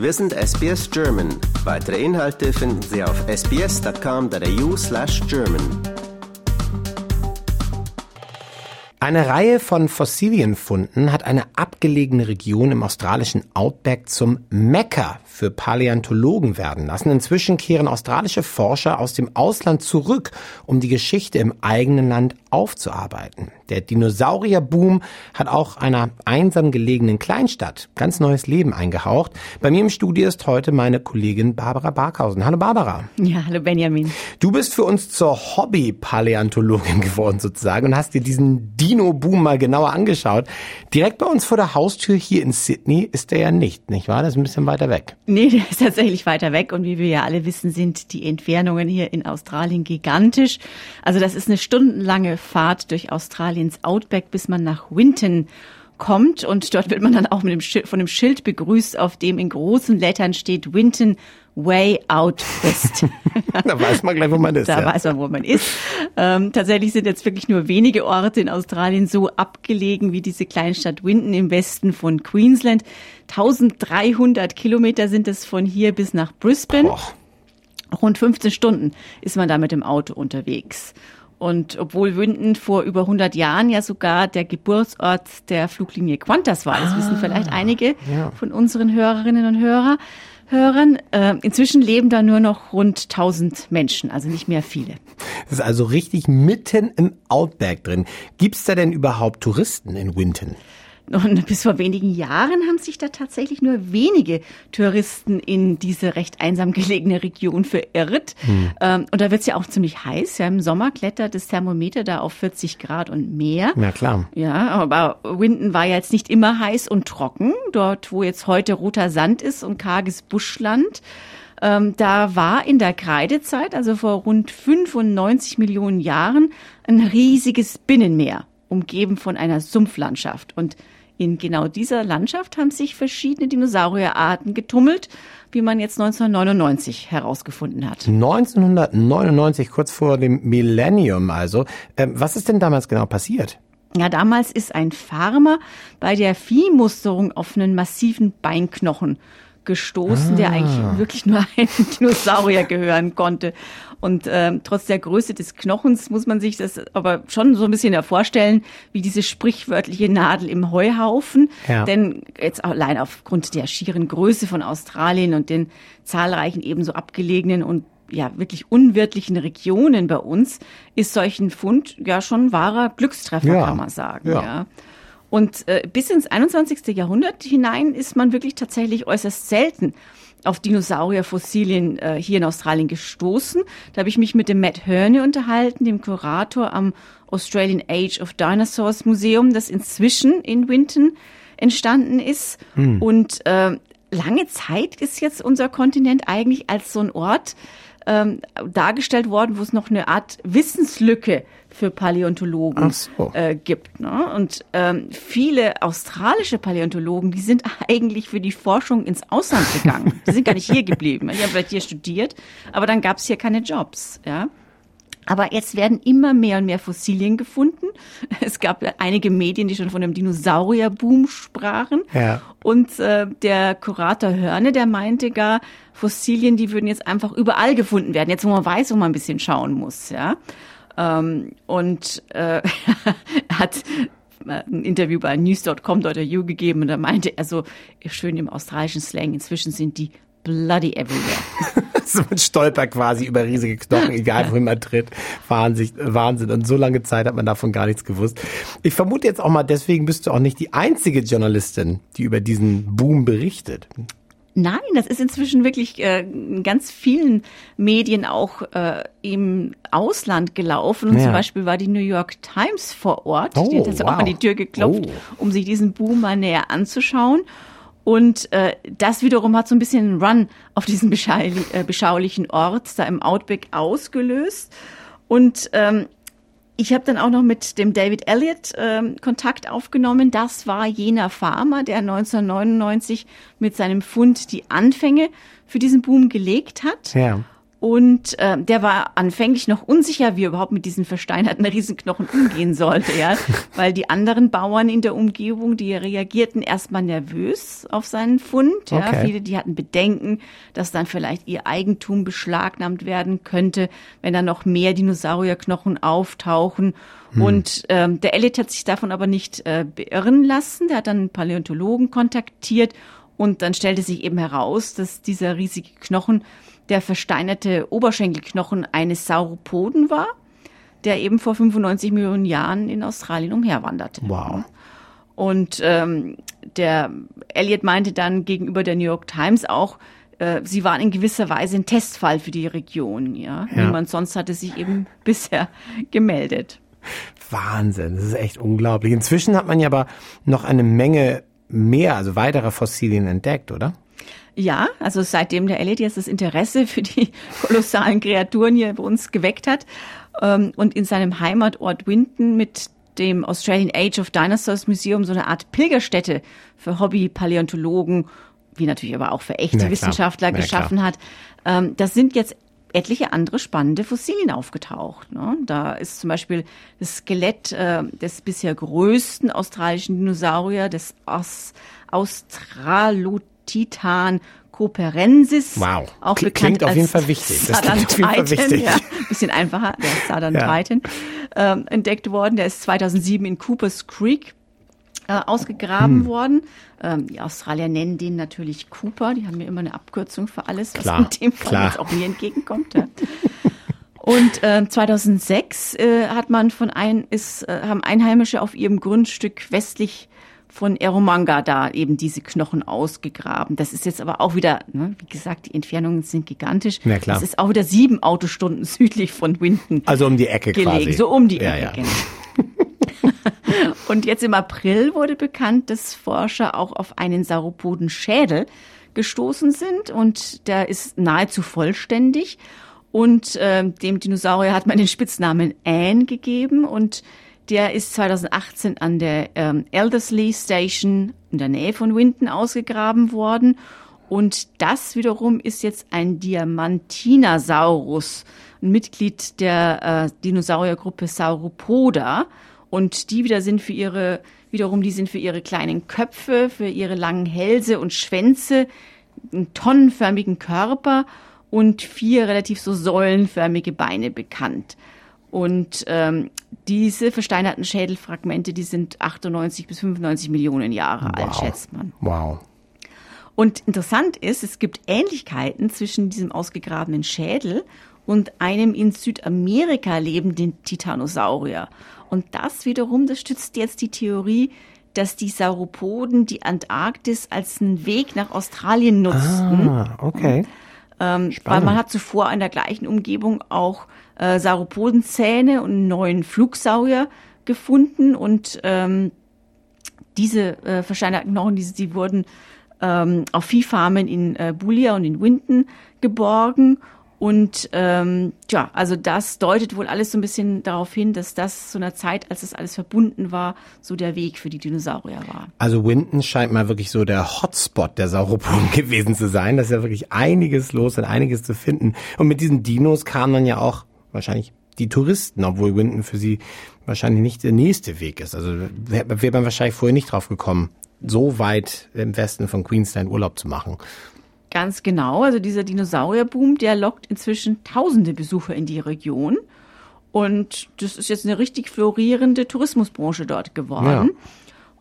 [0.00, 1.28] Wir sind SBS German.
[1.64, 5.60] Weitere Inhalte finden Sie auf sbs.com.au slash German.
[8.98, 16.56] Eine Reihe von Fossilienfunden hat eine abgelegene Region im australischen Outback zum Mekka für Paläontologen
[16.56, 17.10] werden lassen.
[17.10, 20.30] Inzwischen kehren australische Forscher aus dem Ausland zurück,
[20.64, 23.52] um die Geschichte im eigenen Land aufzuarbeiten.
[23.70, 25.00] Der Dinosaurierboom
[25.32, 29.32] hat auch einer einsam gelegenen Kleinstadt ganz neues Leben eingehaucht.
[29.60, 32.44] Bei mir im Studio ist heute meine Kollegin Barbara Barkhausen.
[32.44, 33.04] Hallo Barbara.
[33.18, 34.10] Ja, hallo Benjamin.
[34.40, 39.92] Du bist für uns zur Hobby-Paläontologin geworden sozusagen und hast dir diesen Dino-Boom mal genauer
[39.92, 40.46] angeschaut.
[40.92, 44.22] Direkt bei uns vor der Haustür hier in Sydney ist der ja nicht, nicht wahr?
[44.22, 45.16] Das ist ein bisschen weiter weg.
[45.26, 48.88] Nee, der ist tatsächlich weiter weg und wie wir ja alle wissen, sind die Entfernungen
[48.88, 50.58] hier in Australien gigantisch.
[51.02, 53.12] Also das ist eine stundenlange Fahrt durch
[53.60, 55.46] Australiens Outback, bis man nach Winton
[55.98, 59.18] kommt und dort wird man dann auch mit dem Schild, von einem Schild begrüßt, auf
[59.18, 61.16] dem in großen Lettern steht Winton
[61.56, 63.04] Way Out West.
[63.64, 64.68] da weiß man gleich, wo man ist.
[64.68, 64.86] Da ja.
[64.86, 65.66] weiß man, wo man ist.
[66.16, 71.04] Ähm, tatsächlich sind jetzt wirklich nur wenige Orte in Australien so abgelegen wie diese Kleinstadt
[71.04, 72.82] Winton im Westen von Queensland.
[73.28, 76.88] 1300 Kilometer sind es von hier bis nach Brisbane.
[76.88, 77.00] Boah.
[78.00, 80.94] Rund 15 Stunden ist man da mit dem Auto unterwegs.
[81.40, 86.78] Und obwohl Winton vor über 100 Jahren ja sogar der Geburtsort der Fluglinie Qantas war,
[86.78, 88.30] das wissen vielleicht einige ja.
[88.32, 89.96] von unseren Hörerinnen und Hörer,
[90.48, 90.98] Hörern.
[91.12, 94.96] Äh, inzwischen leben da nur noch rund 1000 Menschen, also nicht mehr viele.
[95.44, 98.04] Das ist also richtig mitten im Outback drin.
[98.36, 100.56] Gibt's da denn überhaupt Touristen in Winton?
[101.10, 106.40] Und bis vor wenigen Jahren haben sich da tatsächlich nur wenige Touristen in diese recht
[106.40, 108.36] einsam gelegene Region verirrt.
[108.46, 108.70] Hm.
[108.80, 110.38] Ähm, und da wird's ja auch ziemlich heiß.
[110.38, 113.72] Ja, Im Sommer klettert das Thermometer da auf 40 Grad und mehr.
[113.76, 114.28] Ja, klar.
[114.34, 117.54] Ja, aber Winton war ja jetzt nicht immer heiß und trocken.
[117.72, 121.02] Dort, wo jetzt heute roter Sand ist und karges Buschland.
[121.60, 126.52] Ähm, da war in der Kreidezeit, also vor rund 95 Millionen Jahren,
[126.86, 130.56] ein riesiges Binnenmeer, umgeben von einer Sumpflandschaft.
[130.56, 130.76] Und
[131.20, 135.10] in genau dieser Landschaft haben sich verschiedene Dinosaurierarten getummelt,
[135.52, 138.08] wie man jetzt 1999 herausgefunden hat.
[138.08, 141.66] 1999, kurz vor dem Millennium also.
[141.98, 143.58] Ähm, was ist denn damals genau passiert?
[143.94, 145.58] Ja, damals ist ein Farmer
[145.98, 149.18] bei der Viehmusterung auf einen massiven Beinknochen
[149.64, 150.36] gestoßen, ah.
[150.36, 153.52] der eigentlich wirklich nur einem Dinosaurier gehören konnte.
[154.00, 157.70] Und ähm, trotz der Größe des Knochens muss man sich das aber schon so ein
[157.70, 161.50] bisschen vorstellen, wie diese sprichwörtliche Nadel im Heuhaufen.
[161.68, 161.84] Ja.
[161.84, 165.70] Denn jetzt allein aufgrund der schieren Größe von Australien und den
[166.02, 170.58] zahlreichen ebenso abgelegenen und ja wirklich unwirtlichen Regionen bei uns
[170.94, 173.66] ist solchen Fund ja schon wahrer Glückstreffer, ja.
[173.66, 174.28] kann man sagen.
[174.28, 174.42] Ja.
[174.42, 174.66] ja.
[175.30, 176.96] Und äh, bis ins 21.
[176.96, 179.94] Jahrhundert hinein ist man wirklich tatsächlich äußerst selten
[180.44, 183.62] auf Dinosaurierfossilien äh, hier in Australien gestoßen.
[183.92, 186.94] Da habe ich mich mit dem Matt Herne unterhalten, dem Kurator am
[187.30, 191.16] Australian Age of Dinosaurs Museum, das inzwischen in Winton
[191.56, 192.58] entstanden ist.
[192.74, 193.00] Hm.
[193.02, 193.76] Und äh,
[194.10, 197.54] lange Zeit ist jetzt unser Kontinent eigentlich als so ein Ort
[198.06, 203.30] ähm, dargestellt worden, wo es noch eine Art Wissenslücke für Paläontologen so.
[203.34, 204.00] äh, gibt.
[204.00, 204.32] Ne?
[204.34, 210.20] Und ähm, viele australische Paläontologen, die sind eigentlich für die Forschung ins Ausland gegangen.
[210.26, 211.28] Die sind gar nicht hier geblieben.
[211.28, 212.34] Die haben vielleicht hier studiert,
[212.72, 214.20] aber dann gab es hier keine Jobs.
[214.24, 214.48] Ja?
[215.30, 217.86] Aber jetzt werden immer mehr und mehr Fossilien gefunden.
[218.40, 222.02] Es gab einige Medien, die schon von einem Dinosaurierboom sprachen.
[222.12, 222.42] Ja.
[222.64, 225.60] Und äh, der Kurator Hörne, der meinte gar,
[225.92, 228.28] Fossilien, die würden jetzt einfach überall gefunden werden.
[228.28, 230.10] Jetzt, wo man weiß, wo man ein bisschen schauen muss.
[230.10, 230.36] Ja.
[230.98, 232.62] Ähm, und äh, er
[233.58, 233.84] hat
[234.44, 237.62] ein Interview bei news.com.au gegeben und da meinte er so
[238.04, 240.10] schön im australischen Slang, inzwischen sind die
[240.50, 241.42] bloody everywhere.
[242.04, 245.10] so ein Stolper quasi über riesige Knochen, egal wohin man tritt.
[245.48, 246.50] Wahnsinn, Wahnsinn.
[246.50, 248.40] Und so lange Zeit hat man davon gar nichts gewusst.
[248.82, 252.40] Ich vermute jetzt auch mal, deswegen bist du auch nicht die einzige Journalistin, die über
[252.40, 253.86] diesen Boom berichtet.
[254.54, 257.42] Nein, das ist inzwischen wirklich äh, in ganz vielen
[257.76, 261.10] Medien auch äh, im Ausland gelaufen.
[261.10, 261.24] Und ja.
[261.24, 263.56] zum Beispiel war die New York Times vor Ort.
[263.56, 264.08] Oh, die hat jetzt wow.
[264.08, 265.10] auch an die Tür geklopft, oh.
[265.38, 267.42] um sich diesen Boom mal näher anzuschauen.
[268.04, 272.98] Und äh, das wiederum hat so ein bisschen einen Run auf diesen äh, beschaulichen Ort
[272.98, 274.74] da im Outback ausgelöst.
[275.28, 276.06] Und ähm,
[276.76, 280.30] ich habe dann auch noch mit dem David Elliott ähm, Kontakt aufgenommen.
[280.30, 283.26] Das war jener Farmer, der 1999
[283.58, 285.28] mit seinem Fund die Anfänge
[285.66, 287.12] für diesen Boom gelegt hat.
[287.12, 287.40] Ja.
[287.80, 292.74] Und äh, der war anfänglich noch unsicher, wie er überhaupt mit diesen versteinerten Riesenknochen umgehen
[292.74, 293.38] sollte, ja.
[293.74, 298.90] Weil die anderen Bauern in der Umgebung, die reagierten erstmal nervös auf seinen Fund.
[298.90, 298.98] Ja.
[298.98, 299.24] Okay.
[299.24, 300.40] Viele, die hatten Bedenken,
[300.74, 303.88] dass dann vielleicht ihr Eigentum beschlagnahmt werden könnte,
[304.20, 306.94] wenn dann noch mehr Dinosaurierknochen auftauchen.
[307.36, 310.88] Und ähm, der Elliot hat sich davon aber nicht äh, beirren lassen.
[310.88, 312.92] Der hat dann einen Paläontologen kontaktiert
[313.36, 316.44] und dann stellte sich eben heraus, dass dieser riesige Knochen
[316.90, 320.26] der versteinerte Oberschenkelknochen eines Sauropoden war,
[321.04, 324.20] der eben vor 95 Millionen Jahren in Australien umherwanderte.
[324.26, 324.64] Wow.
[325.34, 326.36] Und ähm,
[326.76, 327.10] der
[327.54, 329.98] Elliot meinte dann gegenüber der New York Times auch,
[330.38, 333.34] äh, sie waren in gewisser Weise ein Testfall für die Region.
[333.34, 333.66] Ja?
[333.74, 333.84] Ja.
[333.84, 335.68] Niemand sonst hatte sich eben bisher
[336.10, 336.80] gemeldet.
[337.48, 339.12] Wahnsinn, das ist echt unglaublich.
[339.12, 340.06] Inzwischen hat man ja aber
[340.44, 343.94] noch eine Menge mehr, also weitere Fossilien entdeckt, oder?
[344.54, 347.30] Ja, also seitdem der Elliot jetzt das Interesse für die
[347.62, 349.86] kolossalen Kreaturen hier bei uns geweckt hat
[350.40, 355.46] ähm, und in seinem Heimatort Winton mit dem Australian Age of Dinosaurs Museum so eine
[355.46, 356.42] Art Pilgerstätte
[356.76, 358.26] für Hobby-Paläontologen,
[358.74, 359.90] wie natürlich aber auch für echte klar.
[359.90, 361.18] Wissenschaftler Na geschaffen hat.
[361.64, 362.56] Ähm, das sind jetzt
[362.92, 365.30] etliche andere spannende Fossilien aufgetaucht.
[365.32, 365.56] Ne?
[365.64, 366.64] Da ist zum Beispiel
[366.98, 371.72] das Skelett äh, des bisher größten australischen Dinosaurier, des Aus
[373.70, 374.40] Australotitan
[374.72, 375.78] Cooperensis.
[375.78, 376.10] Wow.
[376.20, 377.66] Auch Klingt bekannt auf als jeden Fall wichtig.
[377.66, 378.82] Das klingt auf jeden Fall wichtig.
[378.82, 378.96] Ja,
[379.28, 381.02] bisschen einfacher, der Sadantitan,
[381.56, 382.56] ähm, entdeckt worden.
[382.56, 384.54] Der ist 2007 in Coopers Creek
[385.28, 386.26] äh, ausgegraben Hm.
[386.26, 386.62] worden.
[387.02, 389.34] Ähm, die Australier nennen den natürlich Cooper.
[389.34, 391.84] Die haben ja immer eine Abkürzung für alles, was Klar, in dem Fall klar.
[391.86, 392.94] jetzt auch mir entgegenkommt.
[392.94, 393.06] Ja.
[394.18, 399.70] Und ähm, 2006 äh, hat man von ein, ist, äh, haben Einheimische auf ihrem Grundstück
[399.70, 400.28] westlich
[400.72, 403.76] von Eromanga da eben diese Knochen ausgegraben.
[403.76, 407.00] Das ist jetzt aber auch wieder, ne, wie gesagt, die Entfernungen sind gigantisch.
[407.04, 407.36] Na klar.
[407.36, 411.12] Das ist auch wieder sieben Autostunden südlich von Winton Also um die Ecke gelegen, quasi.
[411.14, 411.82] so um die Ja, Ecke.
[411.82, 411.92] ja.
[411.92, 412.08] genau.
[414.08, 418.66] Und jetzt im April wurde bekannt, dass Forscher auch auf einen Sauropodenschädel
[419.14, 422.58] gestoßen sind und der ist nahezu vollständig.
[423.12, 427.22] Und ähm, dem Dinosaurier hat man den Spitznamen Anne gegeben und
[427.68, 433.76] der ist 2018 an der ähm, Elderslie Station in der Nähe von Winton ausgegraben worden.
[434.28, 438.44] Und das wiederum ist jetzt ein Diamantinasaurus,
[438.80, 442.46] ein Mitglied der äh, Dinosauriergruppe Sauropoda.
[442.90, 444.40] Und die wieder sind für ihre,
[444.70, 448.86] wiederum, die sind für ihre kleinen Köpfe, für ihre langen Hälse und Schwänze,
[449.52, 451.26] einen tonnenförmigen Körper
[451.70, 454.96] und vier relativ so säulenförmige Beine bekannt.
[455.50, 456.50] Und ähm,
[456.88, 462.12] diese versteinerten Schädelfragmente, die sind 98 bis 95 Millionen Jahre alt, schätzt man.
[462.20, 462.60] Wow.
[463.56, 467.84] Und interessant ist, es gibt Ähnlichkeiten zwischen diesem ausgegrabenen Schädel
[468.26, 471.88] und einem in Südamerika lebenden Titanosaurier.
[472.30, 474.70] Und das wiederum, das stützt jetzt die Theorie,
[475.14, 479.88] dass die Sauropoden die Antarktis als einen Weg nach Australien nutzten.
[479.88, 480.64] Ah, okay.
[481.20, 484.06] Ähm, weil man hat zuvor in der gleichen Umgebung auch
[484.36, 487.28] äh, Sauropodenzähne und einen neuen Flugsaurier
[487.66, 489.30] gefunden und ähm,
[490.38, 492.46] diese äh, versteinerten Knochen, die, die wurden
[493.02, 495.86] ähm, auf Viehfarmen in äh, Bulia und in Winton
[496.20, 496.98] geborgen.
[497.40, 501.90] Und ähm, ja, also das deutet wohl alles so ein bisschen darauf hin, dass das
[501.90, 505.68] zu einer Zeit, als das alles verbunden war, so der Weg für die Dinosaurier war.
[505.78, 509.78] Also Winton scheint mal wirklich so der Hotspot der Sauropoden gewesen zu sein.
[509.78, 512.14] Da ist ja wirklich einiges los und einiges zu finden.
[512.36, 516.58] Und mit diesen Dinos kamen dann ja auch wahrscheinlich die Touristen, obwohl Winton für sie
[517.06, 518.54] wahrscheinlich nicht der nächste Weg ist.
[518.54, 518.70] Also
[519.06, 520.90] wäre wär man wahrscheinlich vorher nicht drauf gekommen,
[521.26, 523.96] so weit im Westen von Queensland Urlaub zu machen.
[524.70, 525.42] Ganz genau.
[525.42, 529.58] Also dieser Dinosaurierboom, der lockt inzwischen tausende Besucher in die Region.
[530.32, 534.30] Und das ist jetzt eine richtig florierende Tourismusbranche dort geworden.
[534.30, 534.40] Ja.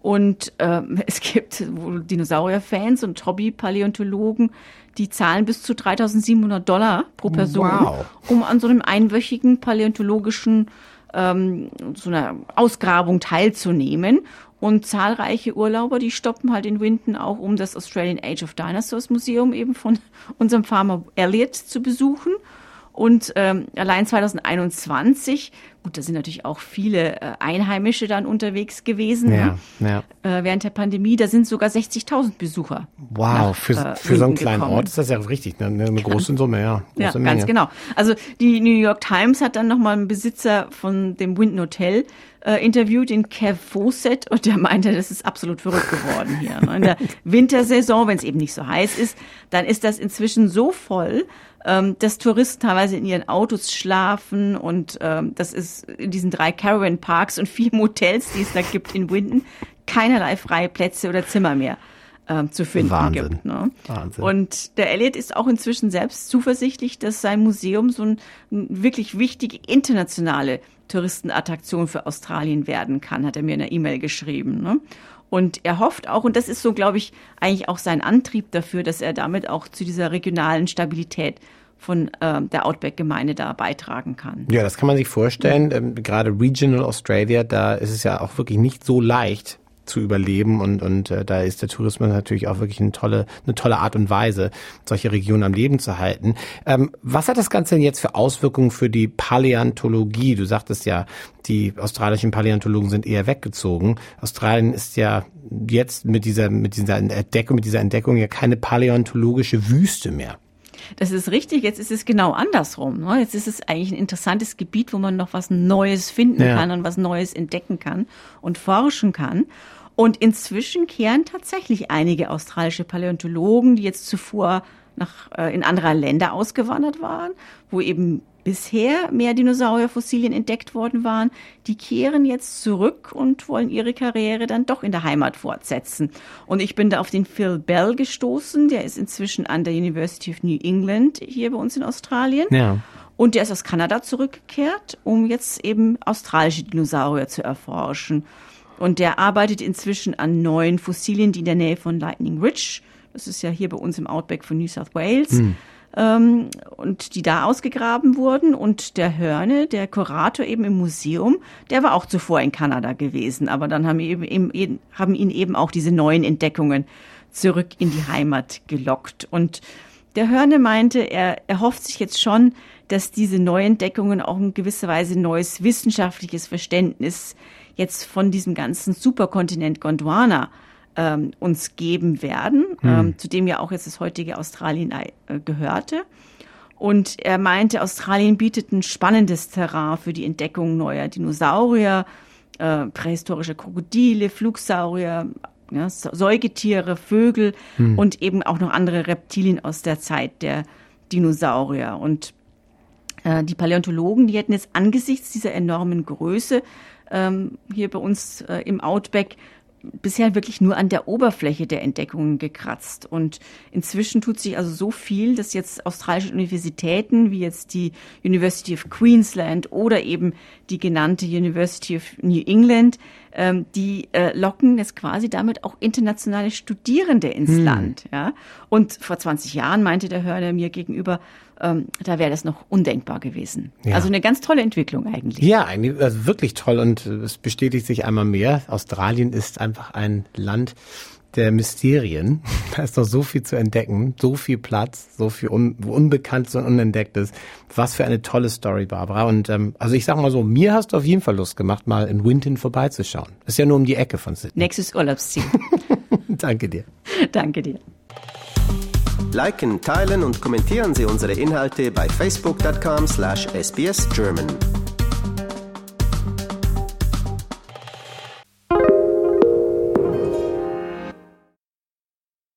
[0.01, 4.51] Und ähm, es gibt wohl Dinosaurierfans und Hobby-Paläontologen,
[4.97, 8.05] die zahlen bis zu 3.700 Dollar pro Person, Wow.
[8.27, 10.67] um an so einem einwöchigen paläontologischen
[11.13, 14.21] ähm, so einer Ausgrabung teilzunehmen.
[14.60, 19.10] Und zahlreiche Urlauber, die stoppen halt in Winton auch, um das Australian Age of Dinosaurs
[19.10, 20.00] Museum eben von
[20.38, 22.34] unserem Farmer Elliot zu besuchen.
[22.92, 29.33] Und ähm, allein 2021 Gut, da sind natürlich auch viele äh, Einheimische dann unterwegs gewesen
[29.33, 30.03] ja, ne?
[30.24, 30.39] ja.
[30.39, 31.15] Äh, während der Pandemie.
[31.15, 32.88] Da sind sogar 60.000 Besucher.
[33.12, 34.75] Wow, nach, für, äh, für so einen kleinen gekommen.
[34.75, 35.67] Ort ist das ja richtig, ne?
[35.67, 36.83] eine, große Summe, ja.
[36.98, 37.69] ja, ganz genau.
[37.95, 42.05] Also die New York Times hat dann nochmal einen Besitzer von dem Winton Hotel
[42.45, 46.59] äh, interviewt, den Kev Fawcett, und der meinte, das ist absolut verrückt geworden hier.
[46.62, 46.75] Ne?
[46.77, 49.17] In der Wintersaison, wenn es eben nicht so heiß ist,
[49.50, 51.25] dann ist das inzwischen so voll,
[51.65, 56.51] ähm, dass Touristen teilweise in ihren Autos schlafen und ähm, das ist in diesen drei
[56.51, 59.45] Caravan Parks und vier Motels, die es da gibt in Winton,
[59.88, 61.77] keinerlei freie Plätze oder Zimmer mehr
[62.29, 63.29] ähm, zu finden Wahnsinn.
[63.29, 63.45] gibt.
[63.45, 63.71] Ne?
[63.88, 64.23] Wahnsinn.
[64.23, 68.19] Und der Elliot ist auch inzwischen selbst zuversichtlich, dass sein Museum so ein,
[68.51, 73.99] ein wirklich wichtige internationale Touristenattraktion für Australien werden kann, hat er mir in einer E-Mail
[73.99, 74.61] geschrieben.
[74.61, 74.79] Ne?
[75.29, 78.83] Und er hofft auch, und das ist so, glaube ich, eigentlich auch sein Antrieb dafür,
[78.83, 81.39] dass er damit auch zu dieser regionalen Stabilität
[81.79, 84.45] von äh, der Outback-Gemeinde da beitragen kann.
[84.51, 85.71] Ja, das kann man sich vorstellen.
[85.71, 89.59] Ähm, gerade Regional Australia, da ist es ja auch wirklich nicht so leicht,
[89.89, 93.55] zu überleben und, und äh, da ist der Tourismus natürlich auch wirklich eine tolle, eine
[93.55, 94.51] tolle Art und Weise,
[94.86, 96.36] solche Regionen am Leben zu halten.
[96.65, 100.36] Ähm, was hat das Ganze denn jetzt für Auswirkungen für die Paläontologie?
[100.36, 101.05] Du sagtest ja,
[101.48, 103.95] die australischen Paläontologen sind eher weggezogen.
[104.21, 105.25] Australien ist ja
[105.67, 110.38] jetzt mit dieser, mit dieser Entdeckung, mit dieser Entdeckung ja keine paläontologische Wüste mehr.
[110.98, 111.63] Das ist richtig.
[111.63, 113.00] Jetzt ist es genau andersrum.
[113.01, 113.19] Ne?
[113.19, 116.55] Jetzt ist es eigentlich ein interessantes Gebiet, wo man noch was Neues finden ja.
[116.55, 118.08] kann und was Neues entdecken kann
[118.41, 119.46] und forschen kann.
[119.96, 124.63] Und inzwischen kehren tatsächlich einige australische Paläontologen, die jetzt zuvor
[124.96, 127.31] nach, äh, in andere Länder ausgewandert waren,
[127.69, 131.29] wo eben bisher mehr Dinosaurierfossilien entdeckt worden waren,
[131.68, 136.10] die kehren jetzt zurück und wollen ihre Karriere dann doch in der Heimat fortsetzen.
[136.48, 140.32] Und ich bin da auf den Phil Bell gestoßen, der ist inzwischen an der University
[140.32, 142.48] of New England hier bei uns in Australien.
[142.50, 142.79] Ja.
[143.18, 148.25] Und der ist aus Kanada zurückgekehrt, um jetzt eben australische Dinosaurier zu erforschen.
[148.79, 152.82] Und der arbeitet inzwischen an neuen Fossilien, die in der Nähe von Lightning Ridge,
[153.13, 155.56] das ist ja hier bei uns im Outback von New South Wales, hm.
[155.96, 158.53] Ähm, und die da ausgegraben wurden.
[158.53, 161.38] Und der Hörne, der Kurator eben im Museum,
[161.69, 163.50] der war auch zuvor in Kanada gewesen.
[163.50, 166.86] Aber dann haben, eben, eben, haben ihn eben auch diese neuen Entdeckungen
[167.31, 169.27] zurück in die Heimat gelockt.
[169.29, 169.62] Und
[170.15, 172.53] der Hörne meinte, er, er hofft sich jetzt schon,
[172.88, 177.36] dass diese Neuentdeckungen auch in gewisser Weise neues wissenschaftliches Verständnis
[177.75, 180.50] jetzt von diesem ganzen Superkontinent Gondwana
[180.96, 182.89] ähm, uns geben werden, hm.
[182.89, 186.03] ähm, zu dem ja auch jetzt das heutige Australien äh, gehörte.
[186.77, 192.05] Und er meinte, Australien bietet ein spannendes Terrain für die Entdeckung neuer Dinosaurier,
[192.58, 195.27] äh, prähistorische Krokodile, Flugsaurier,
[195.72, 197.98] ja, Säugetiere, Vögel hm.
[197.98, 200.63] und eben auch noch andere Reptilien aus der Zeit der
[201.12, 201.98] Dinosaurier.
[202.00, 202.34] Und
[203.24, 206.63] äh, die Paläontologen, die hätten jetzt angesichts dieser enormen Größe
[207.12, 209.36] ähm, hier bei uns äh, im Outback
[209.83, 213.05] bisher wirklich nur an der Oberfläche der Entdeckungen gekratzt.
[213.09, 213.39] Und
[213.71, 217.91] inzwischen tut sich also so viel, dass jetzt australische Universitäten wie jetzt die
[218.24, 220.33] University of Queensland oder eben
[220.69, 222.98] die genannte University of New England,
[223.33, 227.63] ähm, die äh, locken jetzt quasi damit auch internationale Studierende ins hm.
[227.63, 228.05] Land.
[228.12, 228.33] Ja?
[228.69, 231.19] Und vor 20 Jahren meinte der Hörner mir gegenüber,
[231.62, 233.71] ähm, da wäre das noch undenkbar gewesen.
[233.83, 233.95] Ja.
[233.95, 235.45] Also eine ganz tolle Entwicklung eigentlich.
[235.45, 238.62] Ja, eigentlich also wirklich toll und es bestätigt sich einmal mehr.
[238.67, 240.75] Australien ist einfach ein Land
[241.36, 242.41] der Mysterien.
[242.75, 246.65] Da ist noch so viel zu entdecken, so viel Platz, so viel Un Unbekanntes und
[246.65, 247.31] Unentdecktes.
[247.75, 249.24] Was für eine tolle Story, Barbara.
[249.24, 251.88] Und ähm, also ich sag mal so, mir hast du auf jeden Fall Lust gemacht,
[251.88, 253.29] mal in Winton vorbeizuschauen.
[253.48, 254.62] Ist ja nur um die Ecke von Sydney.
[254.63, 255.43] Nächstes Urlaubsziel.
[256.27, 256.83] Danke dir.
[257.31, 257.79] Danke dir.
[259.33, 264.48] Liken, teilen und kommentieren Sie unsere Inhalte bei facebook.com slash sbsgerman.